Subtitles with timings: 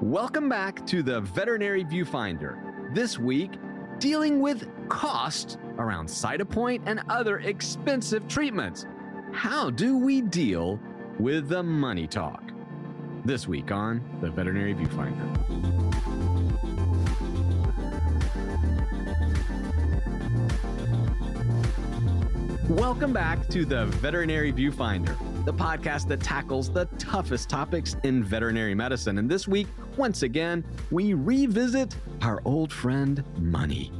[0.00, 2.94] Welcome back to the Veterinary Viewfinder.
[2.94, 3.50] This week,
[3.98, 8.86] dealing with cost around Cytopoint and other expensive treatments.
[9.32, 10.78] How do we deal
[11.18, 12.44] with the money talk?
[13.24, 16.28] This week on the Veterinary Viewfinder.
[22.68, 25.16] Welcome back to the Veterinary Viewfinder,
[25.48, 29.16] the podcast that tackles the toughest topics in veterinary medicine.
[29.16, 33.90] And this week, once again, we revisit our old friend, money.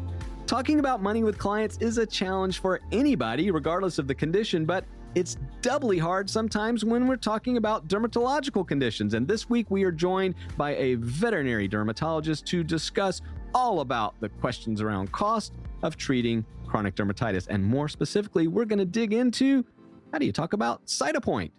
[0.46, 4.84] Talking about money with clients is a challenge for anybody, regardless of the condition, but
[5.14, 9.14] it's doubly hard sometimes when we're talking about dermatological conditions.
[9.14, 13.22] And this week, we are joined by a veterinary dermatologist to discuss
[13.54, 17.46] all about the questions around cost of treating chronic dermatitis.
[17.48, 19.64] And more specifically, we're going to dig into
[20.12, 21.50] how do you talk about Cytopoint?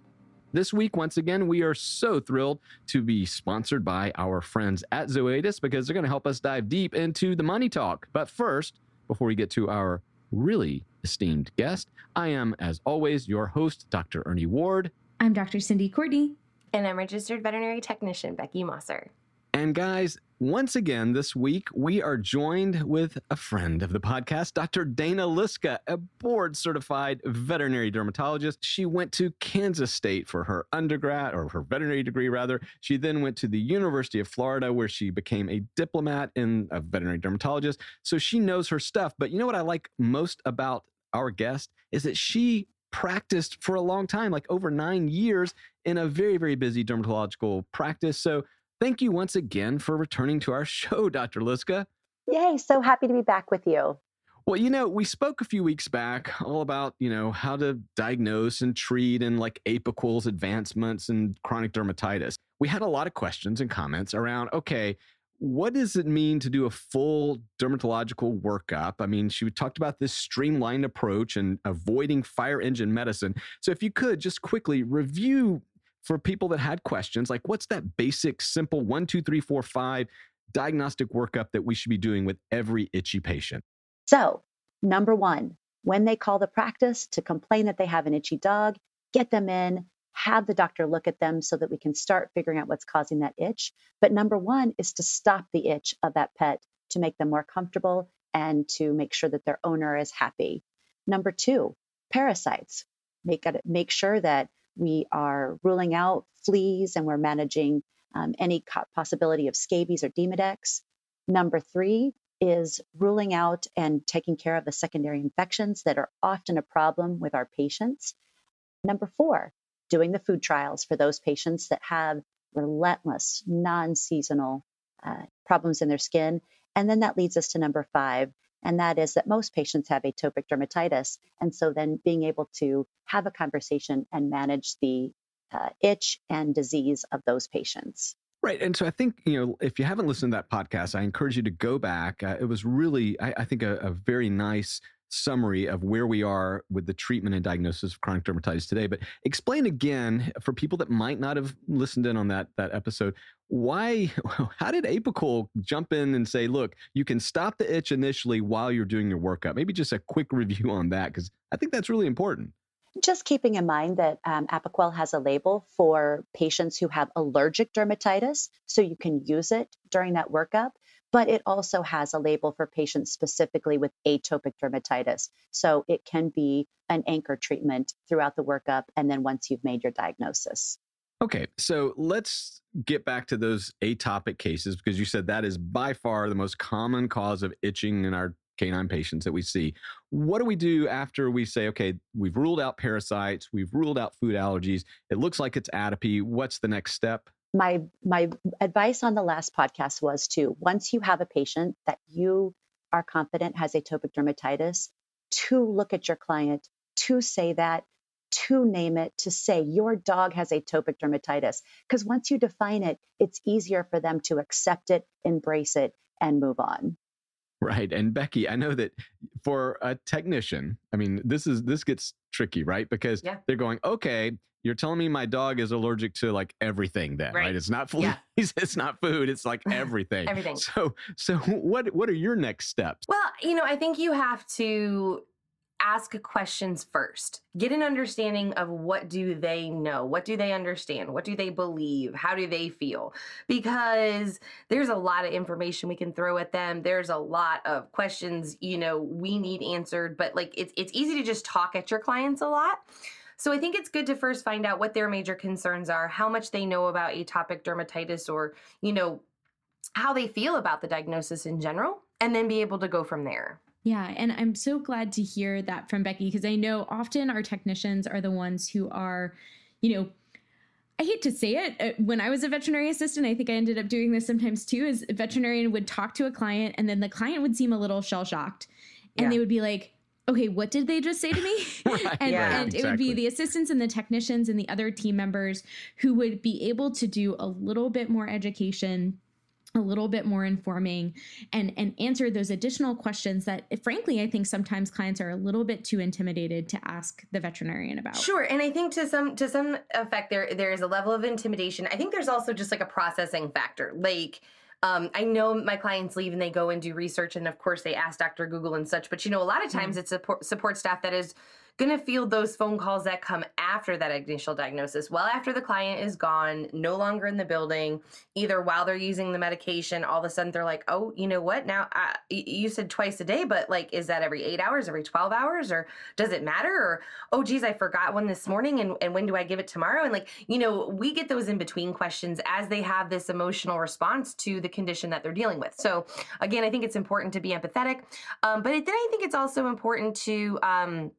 [0.52, 5.08] This week, once again, we are so thrilled to be sponsored by our friends at
[5.08, 8.08] Zoetis because they're going to help us dive deep into the money talk.
[8.14, 10.02] But first, before we get to our
[10.32, 14.24] really esteemed guest, I am, as always, your host, Dr.
[14.26, 14.92] Ernie Ward.
[15.20, 15.60] I'm Dr.
[15.60, 16.34] Cindy Courtney.
[16.74, 19.10] And I'm registered veterinary technician Becky Mosser.
[19.54, 24.54] And guys, once again this week, we are joined with a friend of the podcast,
[24.54, 24.86] Dr.
[24.86, 28.60] Dana Liska, a board certified veterinary dermatologist.
[28.62, 32.62] She went to Kansas State for her undergrad or her veterinary degree, rather.
[32.80, 36.80] She then went to the University of Florida, where she became a diplomate in a
[36.80, 37.82] veterinary dermatologist.
[38.04, 39.14] So she knows her stuff.
[39.20, 43.76] But you know what I like most about our guest is that she practiced for
[43.76, 45.54] a long time, like over nine years
[45.84, 48.18] in a very, very busy dermatological practice.
[48.18, 48.44] So
[48.80, 51.42] Thank you once again for returning to our show, Dr.
[51.42, 51.86] Liska.
[52.32, 53.98] Yay, so happy to be back with you.
[54.46, 57.80] Well, you know, we spoke a few weeks back all about, you know, how to
[57.96, 62.36] diagnose and treat and like Apoquel's advancements and chronic dermatitis.
[62.60, 64.98] We had a lot of questions and comments around, okay,
[65.40, 68.96] what does it mean to do a full dermatological workup?
[69.00, 73.36] I mean, she talked about this streamlined approach and avoiding fire engine medicine.
[73.62, 75.62] So, if you could just quickly review
[76.04, 80.08] for people that had questions like what's that basic simple one two three four five
[80.52, 83.64] diagnostic workup that we should be doing with every itchy patient?
[84.08, 84.44] So
[84.82, 88.78] number one when they call the practice to complain that they have an itchy dog
[89.14, 92.60] get them in have the doctor look at them so that we can start figuring
[92.60, 93.72] out what's causing that itch.
[94.02, 97.44] But number one is to stop the itch of that pet to make them more
[97.44, 100.62] comfortable and to make sure that their owner is happy.
[101.08, 101.76] Number two
[102.12, 102.86] parasites.
[103.24, 107.84] Make, make sure that we are ruling out fleas and we're managing
[108.16, 108.64] um, any
[108.96, 110.82] possibility of scabies or demodex.
[111.28, 116.58] Number three is ruling out and taking care of the secondary infections that are often
[116.58, 118.16] a problem with our patients.
[118.84, 119.52] Number four,
[119.90, 122.22] doing the food trials for those patients that have
[122.54, 124.66] relentless, non seasonal
[125.04, 126.42] uh, problems in their skin.
[126.76, 128.32] And then that leads us to number five,
[128.64, 131.18] and that is that most patients have atopic dermatitis.
[131.40, 135.12] And so then being able to have a conversation and manage the
[135.52, 138.16] uh, itch and disease of those patients.
[138.42, 138.62] Right.
[138.62, 141.36] And so I think, you know, if you haven't listened to that podcast, I encourage
[141.36, 142.24] you to go back.
[142.24, 144.80] Uh, it was really, I, I think, a, a, very nice
[145.10, 148.88] summary of where we are with the treatment and diagnosis of chronic dermatitis today.
[148.88, 153.16] But explain again for people that might not have listened in on that that episode,
[153.48, 154.12] why
[154.58, 158.72] how did Apoquel jump in and say, look, you can stop the itch initially while
[158.72, 159.56] you're doing your workup?
[159.56, 162.52] Maybe just a quick review on that, because I think that's really important.
[163.04, 167.72] Just keeping in mind that um, Apoquel has a label for patients who have allergic
[167.74, 170.72] dermatitis, so you can use it during that workup
[171.12, 175.30] but it also has a label for patients specifically with atopic dermatitis.
[175.52, 179.84] So it can be an anchor treatment throughout the workup and then once you've made
[179.84, 180.78] your diagnosis.
[181.22, 185.94] Okay, so let's get back to those atopic cases because you said that is by
[185.94, 189.74] far the most common cause of itching in our canine patients that we see.
[190.10, 194.14] What do we do after we say, okay, we've ruled out parasites, we've ruled out
[194.20, 196.22] food allergies, it looks like it's atopy.
[196.22, 197.30] What's the next step?
[197.54, 198.30] my my
[198.62, 202.54] advice on the last podcast was to once you have a patient that you
[202.94, 204.90] are confident has atopic dermatitis
[205.32, 207.86] to look at your client to say that
[208.32, 213.00] to name it to say your dog has atopic dermatitis because once you define it
[213.20, 216.96] it's easier for them to accept it embrace it and move on
[217.62, 217.92] Right.
[217.92, 218.94] And Becky, I know that
[219.44, 222.90] for a technician, I mean, this is this gets tricky, right?
[222.90, 223.38] Because yeah.
[223.48, 224.32] they're going, okay,
[224.64, 227.46] you're telling me my dog is allergic to like everything then, right?
[227.46, 227.56] right?
[227.56, 228.46] It's not fleas, yeah.
[228.58, 230.28] it's not food, it's like everything.
[230.30, 230.56] everything.
[230.56, 233.06] So so what what are your next steps?
[233.08, 235.24] Well, you know, I think you have to
[235.82, 237.42] ask questions first.
[237.58, 240.06] Get an understanding of what do they know?
[240.06, 241.14] What do they understand?
[241.14, 242.14] What do they believe?
[242.16, 243.14] How do they feel?
[243.48, 246.82] Because there's a lot of information we can throw at them.
[246.82, 251.16] There's a lot of questions, you know, we need answered, but like it's it's easy
[251.16, 252.80] to just talk at your clients a lot.
[253.38, 256.28] So I think it's good to first find out what their major concerns are, how
[256.28, 259.22] much they know about atopic dermatitis or, you know,
[259.94, 263.24] how they feel about the diagnosis in general, and then be able to go from
[263.24, 263.62] there.
[263.84, 267.42] Yeah, and I'm so glad to hear that from Becky because I know often our
[267.42, 269.36] technicians are the ones who are,
[269.82, 270.10] you know,
[271.00, 271.76] I hate to say it.
[271.80, 274.66] Uh, when I was a veterinary assistant, I think I ended up doing this sometimes
[274.66, 274.86] too.
[274.86, 277.80] Is a veterinarian would talk to a client, and then the client would seem a
[277.80, 278.68] little shell shocked,
[279.18, 279.30] and yeah.
[279.30, 279.94] they would be like,
[280.28, 282.80] "Okay, what did they just say to me?" right, and, yeah, and exactly.
[282.80, 285.64] it would be the assistants and the technicians and the other team members
[286.00, 289.18] who would be able to do a little bit more education
[289.76, 291.14] a little bit more informing
[291.54, 295.64] and and answer those additional questions that frankly i think sometimes clients are a little
[295.64, 299.48] bit too intimidated to ask the veterinarian about sure and i think to some to
[299.48, 302.82] some effect there there is a level of intimidation i think there's also just like
[302.82, 304.42] a processing factor like
[304.82, 307.82] um, I know my clients leave and they go and do research, and of course
[307.82, 308.48] they ask Dr.
[308.48, 309.10] Google and such.
[309.10, 310.00] But you know, a lot of times mm-hmm.
[310.00, 311.36] it's support, support staff that is
[311.80, 315.62] going to field those phone calls that come after that initial diagnosis, well after the
[315.62, 318.02] client is gone, no longer in the building,
[318.36, 321.40] either while they're using the medication, all of a sudden they're like, oh, you know
[321.40, 321.66] what?
[321.66, 325.04] Now, uh, you said twice a day, but like, is that every eight hours, every
[325.04, 325.88] 12 hours, or
[326.18, 326.68] does it matter?
[326.68, 329.68] Or, oh, geez, I forgot one this morning, and, and when do I give it
[329.68, 330.04] tomorrow?
[330.04, 333.80] And like, you know, we get those in between questions as they have this emotional
[333.80, 335.76] response to the condition that they're dealing with.
[335.78, 336.06] So,
[336.42, 338.02] again, I think it's important to be empathetic,
[338.44, 341.12] um, but then I think it's also important to, um,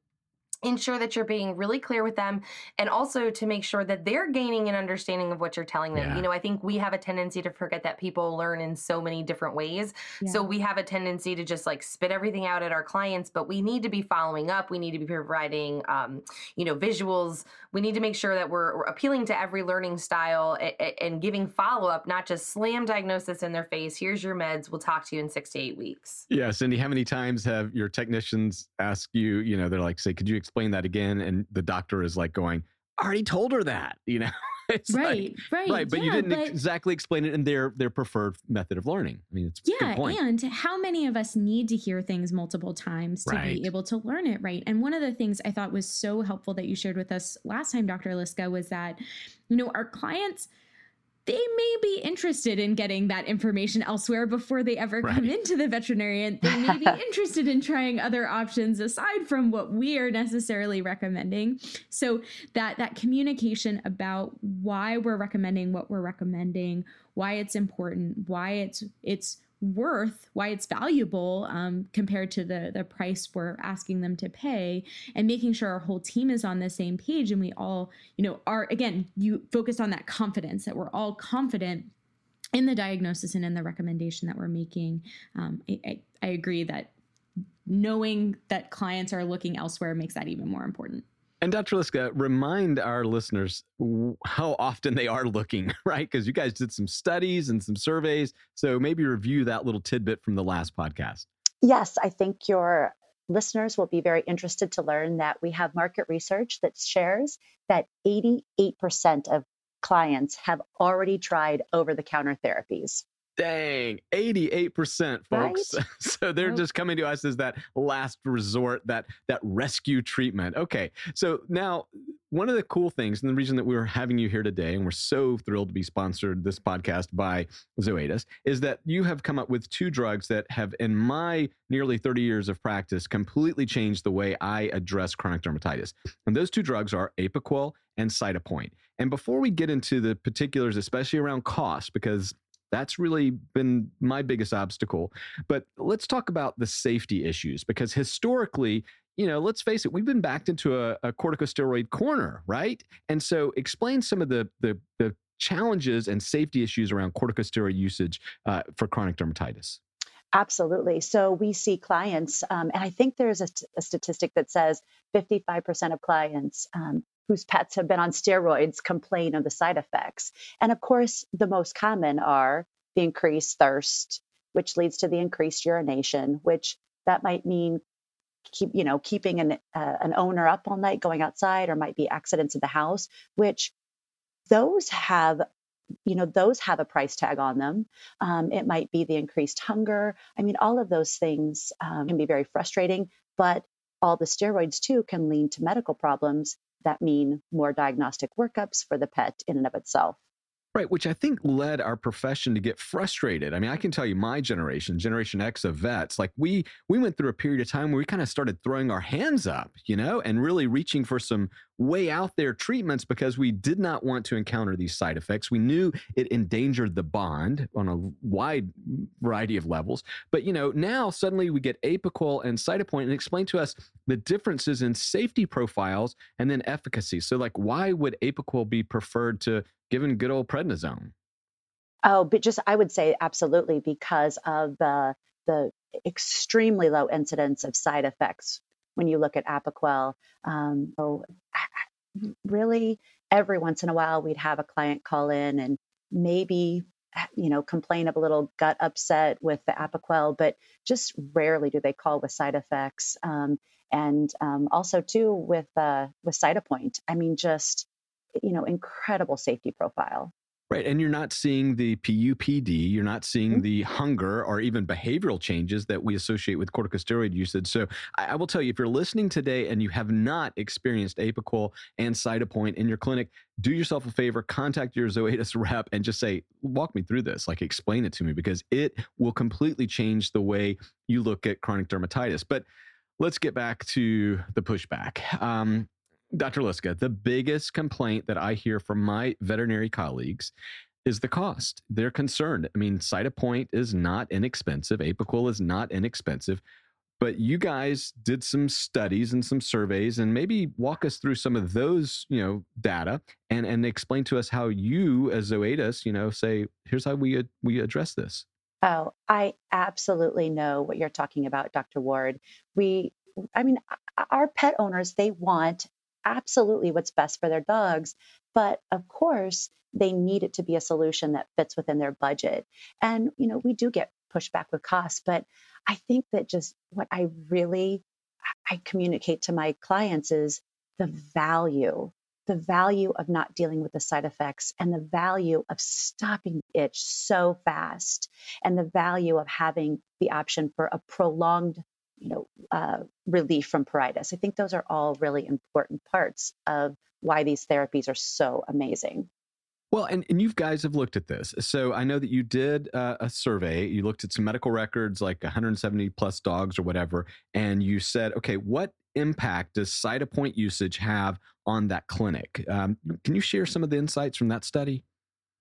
[0.62, 2.42] ensure that you're being really clear with them
[2.78, 6.10] and also to make sure that they're gaining an understanding of what you're telling them.
[6.10, 6.16] Yeah.
[6.16, 9.00] You know, I think we have a tendency to forget that people learn in so
[9.00, 9.94] many different ways.
[10.20, 10.32] Yeah.
[10.32, 13.48] So we have a tendency to just like spit everything out at our clients, but
[13.48, 14.70] we need to be following up.
[14.70, 16.22] We need to be providing, um,
[16.56, 17.44] you know, visuals.
[17.72, 21.22] We need to make sure that we're, we're appealing to every learning style and, and
[21.22, 23.96] giving follow up, not just slam diagnosis in their face.
[23.96, 24.70] Here's your meds.
[24.70, 26.26] We'll talk to you in six to eight weeks.
[26.28, 26.50] Yeah.
[26.50, 30.28] Cindy, how many times have your technicians ask you, you know, they're like, say, could
[30.28, 32.62] you explain that again and the doctor is like going
[32.98, 34.30] I already told her that you know?
[34.72, 37.72] It's right like, right right but yeah, you didn't but, exactly explain it in their
[37.74, 39.18] their preferred method of learning.
[39.18, 43.24] I mean it's yeah and how many of us need to hear things multiple times
[43.24, 43.60] to right.
[43.60, 44.62] be able to learn it right?
[44.68, 47.36] And one of the things i thought was so helpful that you shared with us
[47.44, 49.00] last time dr liska was that
[49.48, 50.46] you know our clients
[51.30, 55.14] they may be interested in getting that information elsewhere before they ever right.
[55.14, 56.38] come into the veterinarian.
[56.42, 61.60] They may be interested in trying other options aside from what we are necessarily recommending.
[61.88, 62.22] So
[62.54, 66.84] that that communication about why we're recommending what we're recommending,
[67.14, 72.84] why it's important, why it's it's worth, why it's valuable um, compared to the the
[72.84, 74.84] price we're asking them to pay,
[75.14, 78.24] and making sure our whole team is on the same page and we all, you
[78.24, 81.84] know, are again, you focus on that confidence that we're all confident
[82.52, 85.02] in the diagnosis and in the recommendation that we're making.
[85.36, 86.92] Um, I, I, I agree that
[87.66, 91.04] knowing that clients are looking elsewhere makes that even more important.
[91.42, 91.76] And Dr.
[91.76, 93.64] Liska, remind our listeners
[94.26, 96.08] how often they are looking, right?
[96.10, 98.34] Because you guys did some studies and some surveys.
[98.54, 101.26] So maybe review that little tidbit from the last podcast.
[101.62, 102.94] Yes, I think your
[103.28, 107.38] listeners will be very interested to learn that we have market research that shares
[107.68, 108.42] that 88%
[109.28, 109.44] of
[109.80, 113.04] clients have already tried over the counter therapies.
[113.36, 115.74] Dang, 88%, folks.
[115.74, 115.86] Right?
[116.00, 120.56] so they're just coming to us as that last resort, that that rescue treatment.
[120.56, 120.90] Okay.
[121.14, 121.86] So now
[122.30, 124.84] one of the cool things, and the reason that we're having you here today, and
[124.84, 127.46] we're so thrilled to be sponsored this podcast by
[127.80, 131.98] Zoetis, is that you have come up with two drugs that have, in my nearly
[131.98, 135.92] 30 years of practice, completely changed the way I address chronic dermatitis.
[136.26, 138.70] And those two drugs are Apoquel and Cytopoint.
[139.00, 142.34] And before we get into the particulars, especially around cost, because
[142.70, 145.12] that's really been my biggest obstacle.
[145.48, 148.84] But let's talk about the safety issues because historically,
[149.16, 152.82] you know, let's face it, we've been backed into a, a corticosteroid corner, right?
[153.08, 158.20] And so, explain some of the the, the challenges and safety issues around corticosteroid usage
[158.46, 159.78] uh, for chronic dermatitis.
[160.32, 161.00] Absolutely.
[161.00, 164.80] So we see clients, um, and I think there's a, a, statistic that says
[165.16, 170.32] 55% of clients um, whose pets have been on steroids complain of the side effects.
[170.60, 174.20] And of course, the most common are the increased thirst,
[174.52, 177.80] which leads to the increased urination, which that might mean
[178.50, 181.94] keep you know keeping an uh, an owner up all night going outside or might
[181.94, 183.06] be accidents in the house
[183.36, 183.70] which
[184.48, 185.42] those have
[186.06, 187.86] you know those have a price tag on them
[188.20, 192.16] um, it might be the increased hunger i mean all of those things um, can
[192.16, 193.62] be very frustrating but
[194.00, 198.98] all the steroids too can lead to medical problems that mean more diagnostic workups for
[198.98, 200.16] the pet in and of itself.
[200.72, 203.52] Right, which I think led our profession to get frustrated.
[203.52, 206.96] I mean, I can tell you my generation, Generation X of vets, like we we
[206.96, 209.72] went through a period of time where we kind of started throwing our hands up,
[209.86, 214.04] you know, and really reaching for some way out there treatments because we did not
[214.04, 215.50] want to encounter these side effects.
[215.50, 218.68] We knew it endangered the bond on a wide
[219.22, 220.04] variety of levels.
[220.30, 223.74] But, you know, now suddenly we get Apoquel and Cytopoint and explain to us
[224.06, 227.18] the differences in safety profiles and then efficacy.
[227.18, 231.12] So, like, why would Apoquel be preferred to given good old prednisone?
[232.04, 235.14] Oh, but just I would say absolutely because of the
[235.46, 235.70] the
[236.06, 238.60] extremely low incidence of side effects
[238.94, 240.14] when you look at Apoquel.
[240.44, 241.24] Um, so
[242.44, 242.98] really,
[243.30, 245.78] every once in a while, we'd have a client call in and
[246.10, 246.82] maybe
[247.34, 250.56] you know complain of a little gut upset with the Apoquel, but
[250.86, 253.16] just rarely do they call with side effects.
[253.22, 253.58] Um,
[253.92, 257.00] and um, also too with uh, with Cytopoint.
[257.08, 257.86] I mean, just
[258.42, 260.32] you know, incredible safety profile.
[260.70, 260.86] Right.
[260.86, 263.60] And you're not seeing the PUPD, you're not seeing mm-hmm.
[263.62, 267.66] the hunger or even behavioral changes that we associate with corticosteroid usage.
[267.66, 271.16] So I, I, will tell you, if you're listening today and you have not experienced
[271.16, 276.04] Apoquel and Cytopoint in your clinic, do yourself a favor, contact your Zoetis rep and
[276.04, 279.88] just say, walk me through this, like explain it to me, because it will completely
[279.88, 280.76] change the way
[281.08, 282.44] you look at chronic dermatitis.
[282.48, 282.62] But
[283.18, 285.42] let's get back to the pushback.
[285.42, 285.88] Um,
[286.36, 286.62] Dr.
[286.62, 290.52] Liska, the biggest complaint that I hear from my veterinary colleagues
[291.04, 291.82] is the cost.
[291.88, 292.68] They're concerned.
[292.74, 296.60] I mean, Cytopoint is not inexpensive, Apoquel is not inexpensive,
[297.18, 301.56] but you guys did some studies and some surveys and maybe walk us through some
[301.56, 303.20] of those, you know, data
[303.50, 307.44] and and explain to us how you as Zoetis, you know, say here's how we
[307.62, 308.46] we address this.
[308.82, 312.00] Oh, I absolutely know what you're talking about, Dr.
[312.00, 312.40] Ward.
[312.74, 313.12] We
[313.54, 313.78] I mean,
[314.30, 315.86] our pet owners, they want
[316.24, 318.14] absolutely what's best for their dogs.
[318.54, 322.66] But of course, they need it to be a solution that fits within their budget.
[323.02, 325.44] And, you know, we do get pushback with costs, but
[325.86, 328.02] I think that just what I really
[328.68, 330.60] I communicate to my clients is
[330.98, 332.10] the value,
[332.46, 336.82] the value of not dealing with the side effects and the value of stopping the
[336.82, 338.28] itch so fast
[338.64, 341.82] and the value of having the option for a prolonged
[342.20, 344.32] you know, uh, relief from pruritus.
[344.32, 349.28] I think those are all really important parts of why these therapies are so amazing.
[349.92, 351.52] Well, and, and you guys have looked at this.
[351.58, 353.86] So I know that you did uh, a survey.
[353.86, 358.32] You looked at some medical records, like 170 plus dogs or whatever, and you said,
[358.36, 362.64] okay, what impact does Cytopoint usage have on that clinic?
[362.68, 365.02] Um, can you share some of the insights from that study?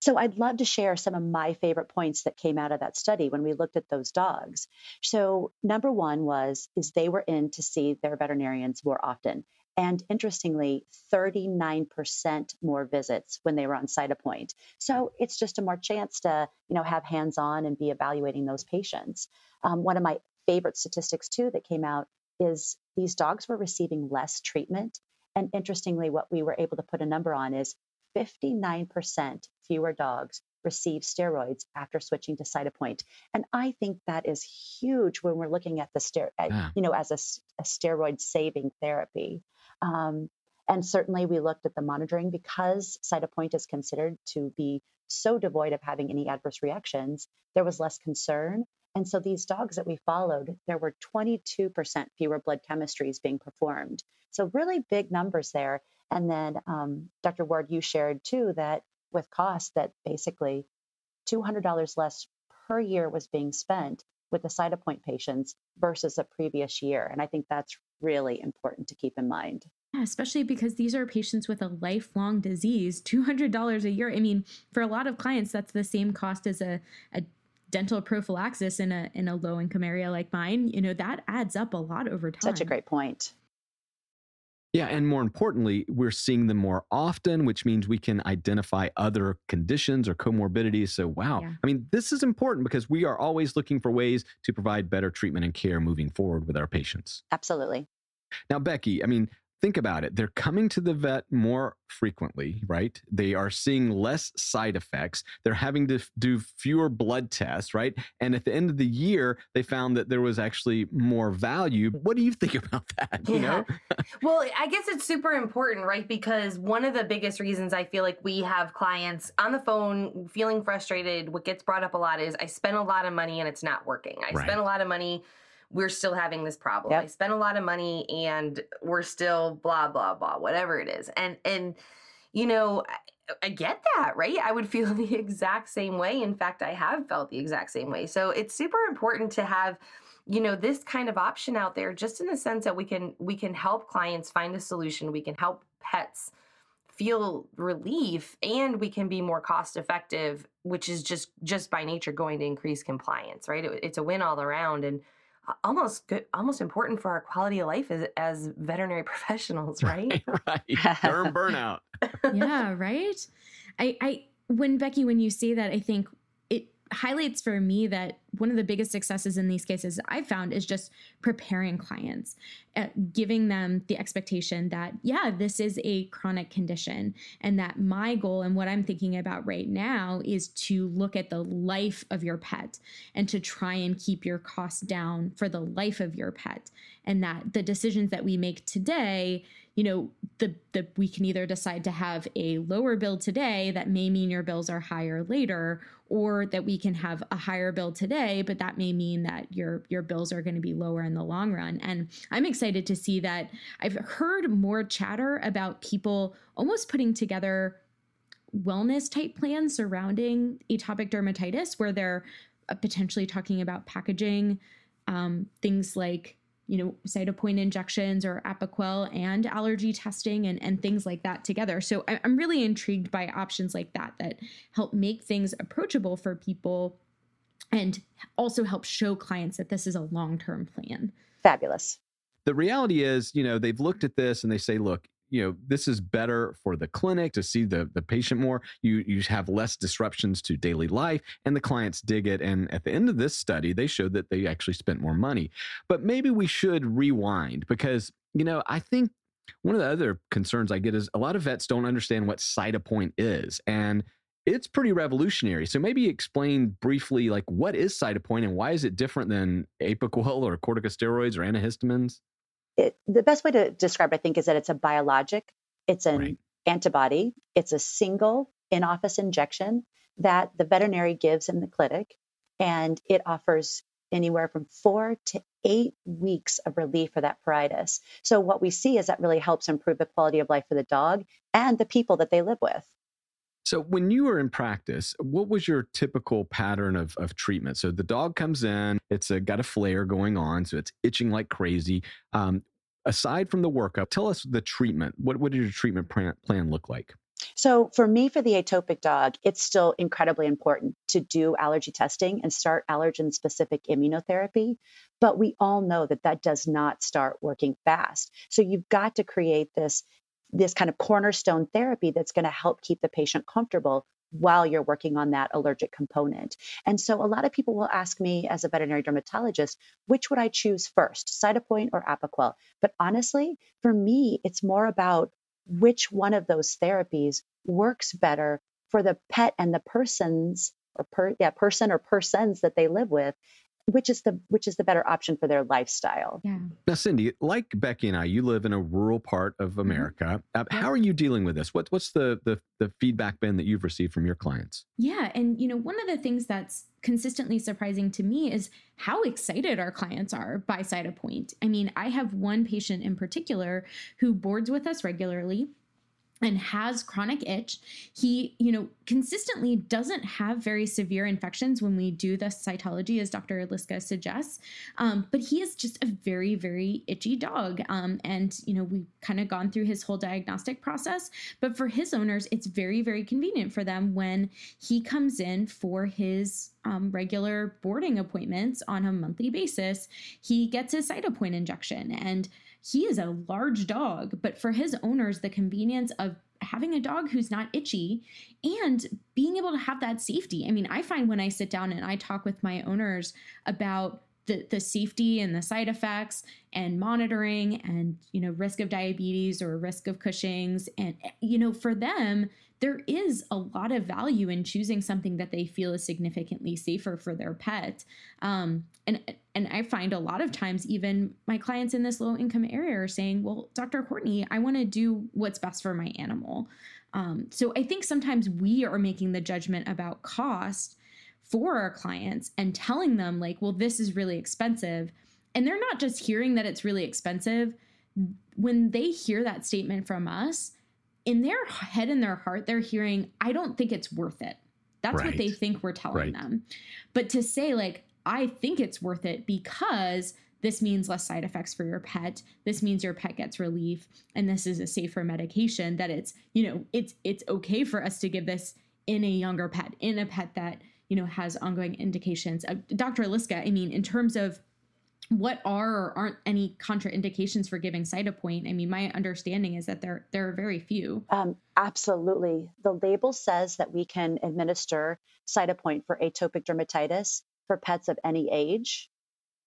[0.00, 2.96] So I'd love to share some of my favorite points that came out of that
[2.96, 4.66] study when we looked at those dogs.
[5.02, 9.44] So number one was is they were in to see their veterinarians more often.
[9.76, 14.54] And interestingly, 39% more visits when they were on Cytopoint.
[14.78, 18.64] So it's just a more chance to, you know, have hands-on and be evaluating those
[18.64, 19.28] patients.
[19.62, 22.08] Um, one of my favorite statistics too that came out
[22.40, 24.98] is these dogs were receiving less treatment.
[25.36, 27.76] And interestingly, what we were able to put a number on is
[28.16, 33.02] 59% fewer dogs receive steroids after switching to Cytopoint.
[33.32, 34.42] And I think that is
[34.80, 36.70] huge when we're looking at the ster- yeah.
[36.74, 39.42] you know, as a, a steroid saving therapy.
[39.80, 40.28] Um,
[40.68, 45.72] and certainly we looked at the monitoring because Cytopoint is considered to be so devoid
[45.72, 48.64] of having any adverse reactions, there was less concern.
[48.94, 54.02] And so these dogs that we followed, there were 22% fewer blood chemistries being performed.
[54.30, 55.80] So really big numbers there.
[56.10, 57.44] And then, um, Dr.
[57.44, 60.66] Ward, you shared too that with cost, that basically
[61.30, 62.26] $200 less
[62.66, 67.04] per year was being spent with the Cytopoint patients versus a previous year.
[67.10, 69.64] And I think that's really important to keep in mind.
[69.92, 73.02] Yeah, especially because these are patients with a lifelong disease.
[73.02, 74.12] $200 a year.
[74.12, 76.80] I mean, for a lot of clients, that's the same cost as a,
[77.12, 77.22] a
[77.70, 80.68] dental prophylaxis in a in a low income area like mine.
[80.68, 82.40] You know, that adds up a lot over time.
[82.42, 83.32] Such a great point.
[84.72, 89.36] Yeah, and more importantly, we're seeing them more often, which means we can identify other
[89.48, 90.90] conditions or comorbidities.
[90.90, 91.40] So, wow.
[91.42, 91.52] Yeah.
[91.62, 95.10] I mean, this is important because we are always looking for ways to provide better
[95.10, 97.24] treatment and care moving forward with our patients.
[97.32, 97.88] Absolutely.
[98.48, 99.28] Now, Becky, I mean,
[99.62, 100.16] think about it.
[100.16, 103.00] They're coming to the vet more frequently, right?
[103.10, 105.22] They are seeing less side effects.
[105.44, 107.94] They're having to do fewer blood tests, right?
[108.20, 111.90] And at the end of the year, they found that there was actually more value.
[111.90, 113.28] What do you think about that?
[113.28, 113.64] You know?
[114.22, 116.06] well, I guess it's super important, right?
[116.06, 120.28] Because one of the biggest reasons I feel like we have clients on the phone
[120.32, 123.40] feeling frustrated, what gets brought up a lot is I spent a lot of money
[123.40, 124.16] and it's not working.
[124.22, 124.46] I right.
[124.46, 125.22] spent a lot of money
[125.70, 126.92] we're still having this problem.
[126.92, 127.04] Yep.
[127.04, 131.08] I spent a lot of money and we're still blah blah blah, whatever it is.
[131.16, 131.74] And and
[132.32, 134.38] you know, I, I get that, right?
[134.42, 136.22] I would feel the exact same way.
[136.22, 138.06] In fact, I have felt the exact same way.
[138.06, 139.78] So it's super important to have
[140.26, 143.14] you know this kind of option out there just in the sense that we can
[143.18, 146.30] we can help clients find a solution we can help pets
[146.88, 152.12] feel relief and we can be more cost effective which is just just by nature
[152.12, 155.00] going to increase compliance right it, it's a win all around and
[155.64, 160.22] almost good almost important for our quality of life as, as veterinary professionals right?
[160.26, 160.62] Right, right.
[160.68, 161.80] Derm burnout.
[162.34, 163.26] Yeah right?
[163.78, 166.08] I i when becky when you say that i think
[166.92, 170.66] highlights for me that one of the biggest successes in these cases I've found is
[170.66, 170.90] just
[171.22, 172.36] preparing clients,
[172.76, 178.14] uh, giving them the expectation that, yeah, this is a chronic condition, and that my
[178.14, 182.24] goal and what I'm thinking about right now is to look at the life of
[182.24, 182.78] your pet
[183.14, 186.70] and to try and keep your costs down for the life of your pet.
[187.04, 189.44] And that the decisions that we make today
[189.80, 193.88] you know the the we can either decide to have a lower bill today that
[193.88, 197.90] may mean your bills are higher later or that we can have a higher bill
[197.90, 201.14] today but that may mean that your your bills are going to be lower in
[201.14, 201.80] the long run.
[201.82, 203.48] And i'm excited to see that.
[203.80, 207.76] I've heard more chatter about people almost putting together
[208.54, 212.26] wellness type plans surrounding atopic dermatitis where they're
[212.68, 214.60] uh, potentially talking about packaging
[215.08, 216.36] um, things like
[216.70, 221.80] you know, Cytopoint injections or Apoquel and allergy testing and, and things like that together.
[221.80, 224.38] So I, I'm really intrigued by options like that that
[224.70, 226.96] help make things approachable for people
[227.72, 228.00] and
[228.36, 231.10] also help show clients that this is a long term plan.
[231.42, 231.98] Fabulous.
[232.44, 235.56] The reality is, you know, they've looked at this and they say, look, you know
[235.66, 239.48] this is better for the clinic to see the the patient more you you have
[239.48, 243.16] less disruptions to daily life and the clients dig it and at the end of
[243.16, 245.50] this study they showed that they actually spent more money
[245.88, 249.10] but maybe we should rewind because you know i think
[249.62, 252.38] one of the other concerns i get is a lot of vets don't understand what
[252.38, 254.04] cytopoint is and
[254.46, 255.66] it's pretty revolutionary.
[255.66, 260.42] So maybe explain briefly, like what is Cytopoint and why is it different than Apoquel
[260.42, 262.20] or corticosteroids or antihistamines?
[262.80, 265.52] It, the best way to describe it, I think, is that it's a biologic,
[265.86, 266.38] it's an right.
[266.66, 269.84] antibody, it's a single in office injection
[270.18, 272.14] that the veterinary gives in the clinic,
[272.58, 278.00] and it offers anywhere from four to eight weeks of relief for that pruritus.
[278.22, 280.82] So, what we see is that really helps improve the quality of life for the
[280.82, 282.84] dog and the people that they live with.
[283.64, 287.76] So, when you were in practice, what was your typical pattern of, of treatment?
[287.76, 291.30] So, the dog comes in, it's a, got a flare going on, so it's itching
[291.30, 292.02] like crazy.
[292.32, 292.62] Um,
[293.04, 295.14] aside from the workup, tell us the treatment.
[295.18, 297.14] What, what did your treatment plan plan look like?
[297.54, 302.40] So, for me, for the atopic dog, it's still incredibly important to do allergy testing
[302.42, 304.76] and start allergen specific immunotherapy.
[305.20, 308.30] But we all know that that does not start working fast.
[308.50, 310.02] So, you've got to create this
[310.52, 314.82] this kind of cornerstone therapy that's going to help keep the patient comfortable while you're
[314.82, 316.56] working on that allergic component.
[316.86, 320.38] And so a lot of people will ask me as a veterinary dermatologist, which would
[320.38, 322.54] I choose first, Cytopoint or Apoquel?
[322.80, 325.30] But honestly, for me, it's more about
[325.66, 331.36] which one of those therapies works better for the pet and the person's or per,
[331.38, 333.34] yeah, person or persons that they live with
[333.90, 336.40] which is the which is the better option for their lifestyle.
[336.44, 336.58] Yeah.
[336.86, 339.80] Now, Cindy, like Becky and I, you live in a rural part of mm-hmm.
[339.80, 340.24] America.
[340.24, 340.60] Mm-hmm.
[340.60, 340.80] Uh, yeah.
[340.80, 341.74] How are you dealing with this?
[341.74, 344.84] What, what's the, the the feedback been that you've received from your clients?
[344.98, 349.22] Yeah, and you know, one of the things that's consistently surprising to me is how
[349.22, 351.54] excited our clients are by Cytopoint.
[351.62, 353.84] I mean, I have one patient in particular
[354.18, 355.68] who boards with us regularly
[356.42, 357.78] and has chronic itch.
[358.14, 363.30] He, you know, consistently doesn't have very severe infections when we do the cytology, as
[363.30, 363.66] Dr.
[363.66, 364.60] Liska suggests.
[364.98, 367.82] Um, but he is just a very, very itchy dog.
[367.88, 371.30] Um, and, you know, we've kind of gone through his whole diagnostic process.
[371.60, 376.06] But for his owners, it's very, very convenient for them when he comes in for
[376.06, 380.08] his um, regular boarding appointments on a monthly basis.
[380.40, 382.48] He gets his cytopoint injection and
[382.82, 387.30] he is a large dog, but for his owners, the convenience of having a dog
[387.30, 388.22] who's not itchy
[388.62, 390.66] and being able to have that safety.
[390.68, 393.32] I mean, I find when I sit down and I talk with my owners
[393.66, 398.88] about the, the safety and the side effects and monitoring and you know risk of
[398.88, 404.04] diabetes or risk of cushing's and you know for them there is a lot of
[404.04, 408.04] value in choosing something that they feel is significantly safer for their pet.
[408.40, 409.22] Um, and
[409.54, 412.98] and I find a lot of times even my clients in this low income area
[412.98, 414.02] are saying, "Well, Dr.
[414.02, 416.68] Courtney, I want to do what's best for my animal."
[417.12, 420.96] Um, so I think sometimes we are making the judgment about cost
[421.42, 425.10] for our clients and telling them like, "Well, this is really expensive."
[425.54, 427.74] and they're not just hearing that it's really expensive.
[428.56, 430.72] When they hear that statement from us,
[431.24, 434.56] in their head and their heart, they're hearing, I don't think it's worth it.
[435.02, 435.26] That's right.
[435.26, 436.32] what they think we're telling right.
[436.32, 436.62] them.
[437.14, 441.72] But to say, like, I think it's worth it because this means less side effects
[441.74, 442.42] for your pet.
[442.64, 446.68] This means your pet gets relief and this is a safer medication that it's, you
[446.68, 448.74] know, it's it's okay for us to give this
[449.06, 452.64] in a younger pet, in a pet that, you know, has ongoing indications.
[452.64, 453.24] Uh, Dr.
[453.24, 454.60] Liska, I mean, in terms of
[455.30, 458.68] what are or aren't any contraindications for giving Cytopoint?
[458.68, 461.24] I mean, my understanding is that there there are very few.
[461.30, 468.08] Um, absolutely, the label says that we can administer Cytopoint for atopic dermatitis for pets
[468.08, 469.08] of any age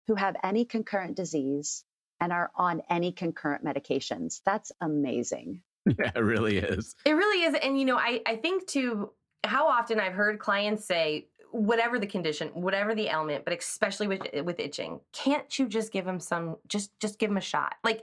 [0.06, 1.82] who have any concurrent disease
[2.20, 4.42] and are on any concurrent medications.
[4.44, 5.62] That's amazing.
[5.86, 6.96] Yeah, it really is.
[7.04, 9.12] It really is, and you know, I I think too.
[9.44, 14.22] How often I've heard clients say, whatever the condition, whatever the ailment, but especially with
[14.44, 17.76] with itching, can't you just give them some just just give them a shot?
[17.84, 18.02] Like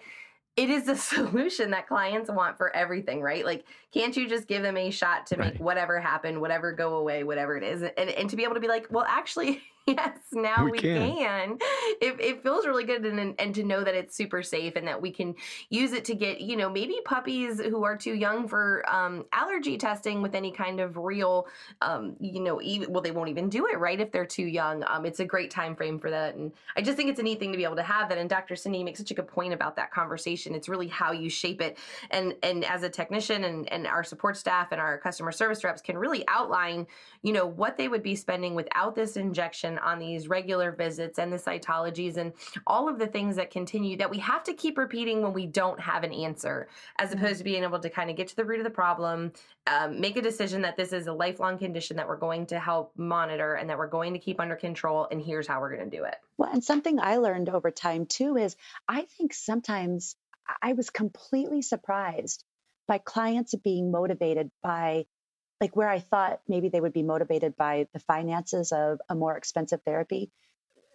[0.55, 3.45] it is the solution that clients want for everything, right?
[3.45, 7.23] Like, can't you just give them a shot to make whatever happen, whatever go away,
[7.23, 10.63] whatever it is, and, and to be able to be like, well, actually, yes, now
[10.63, 11.17] we, we can.
[11.17, 11.57] can.
[11.99, 15.01] It, it feels really good, and and to know that it's super safe and that
[15.01, 15.35] we can
[15.69, 19.77] use it to get, you know, maybe puppies who are too young for um, allergy
[19.77, 21.47] testing with any kind of real,
[21.81, 24.85] um, you know, even well, they won't even do it right if they're too young.
[24.87, 27.39] Um, it's a great time frame for that, and I just think it's a neat
[27.39, 28.17] thing to be able to have that.
[28.17, 28.55] And Dr.
[28.55, 30.55] Cindy makes such a good point about that conversation.
[30.55, 31.77] It's really how you shape it,
[32.09, 35.81] and and as a technician and and our support staff and our customer service reps
[35.81, 36.87] can really outline,
[37.21, 41.31] you know, what they would be spending without this injection on these regular visits and
[41.31, 42.33] the cytologies and
[42.67, 45.79] all of the things that continue that we have to keep repeating when we don't
[45.79, 46.67] have an answer,
[46.99, 47.19] as mm-hmm.
[47.19, 49.31] opposed to being able to kind of get to the root of the problem,
[49.67, 52.91] um, make a decision that this is a lifelong condition that we're going to help
[52.97, 55.07] monitor and that we're going to keep under control.
[55.09, 56.15] And here's how we're going to do it.
[56.37, 58.55] Well, and something I learned over time too is
[58.87, 60.15] I think sometimes
[60.61, 62.43] I was completely surprised
[62.87, 65.05] by clients being motivated by
[65.61, 69.37] like where I thought maybe they would be motivated by the finances of a more
[69.37, 70.31] expensive therapy,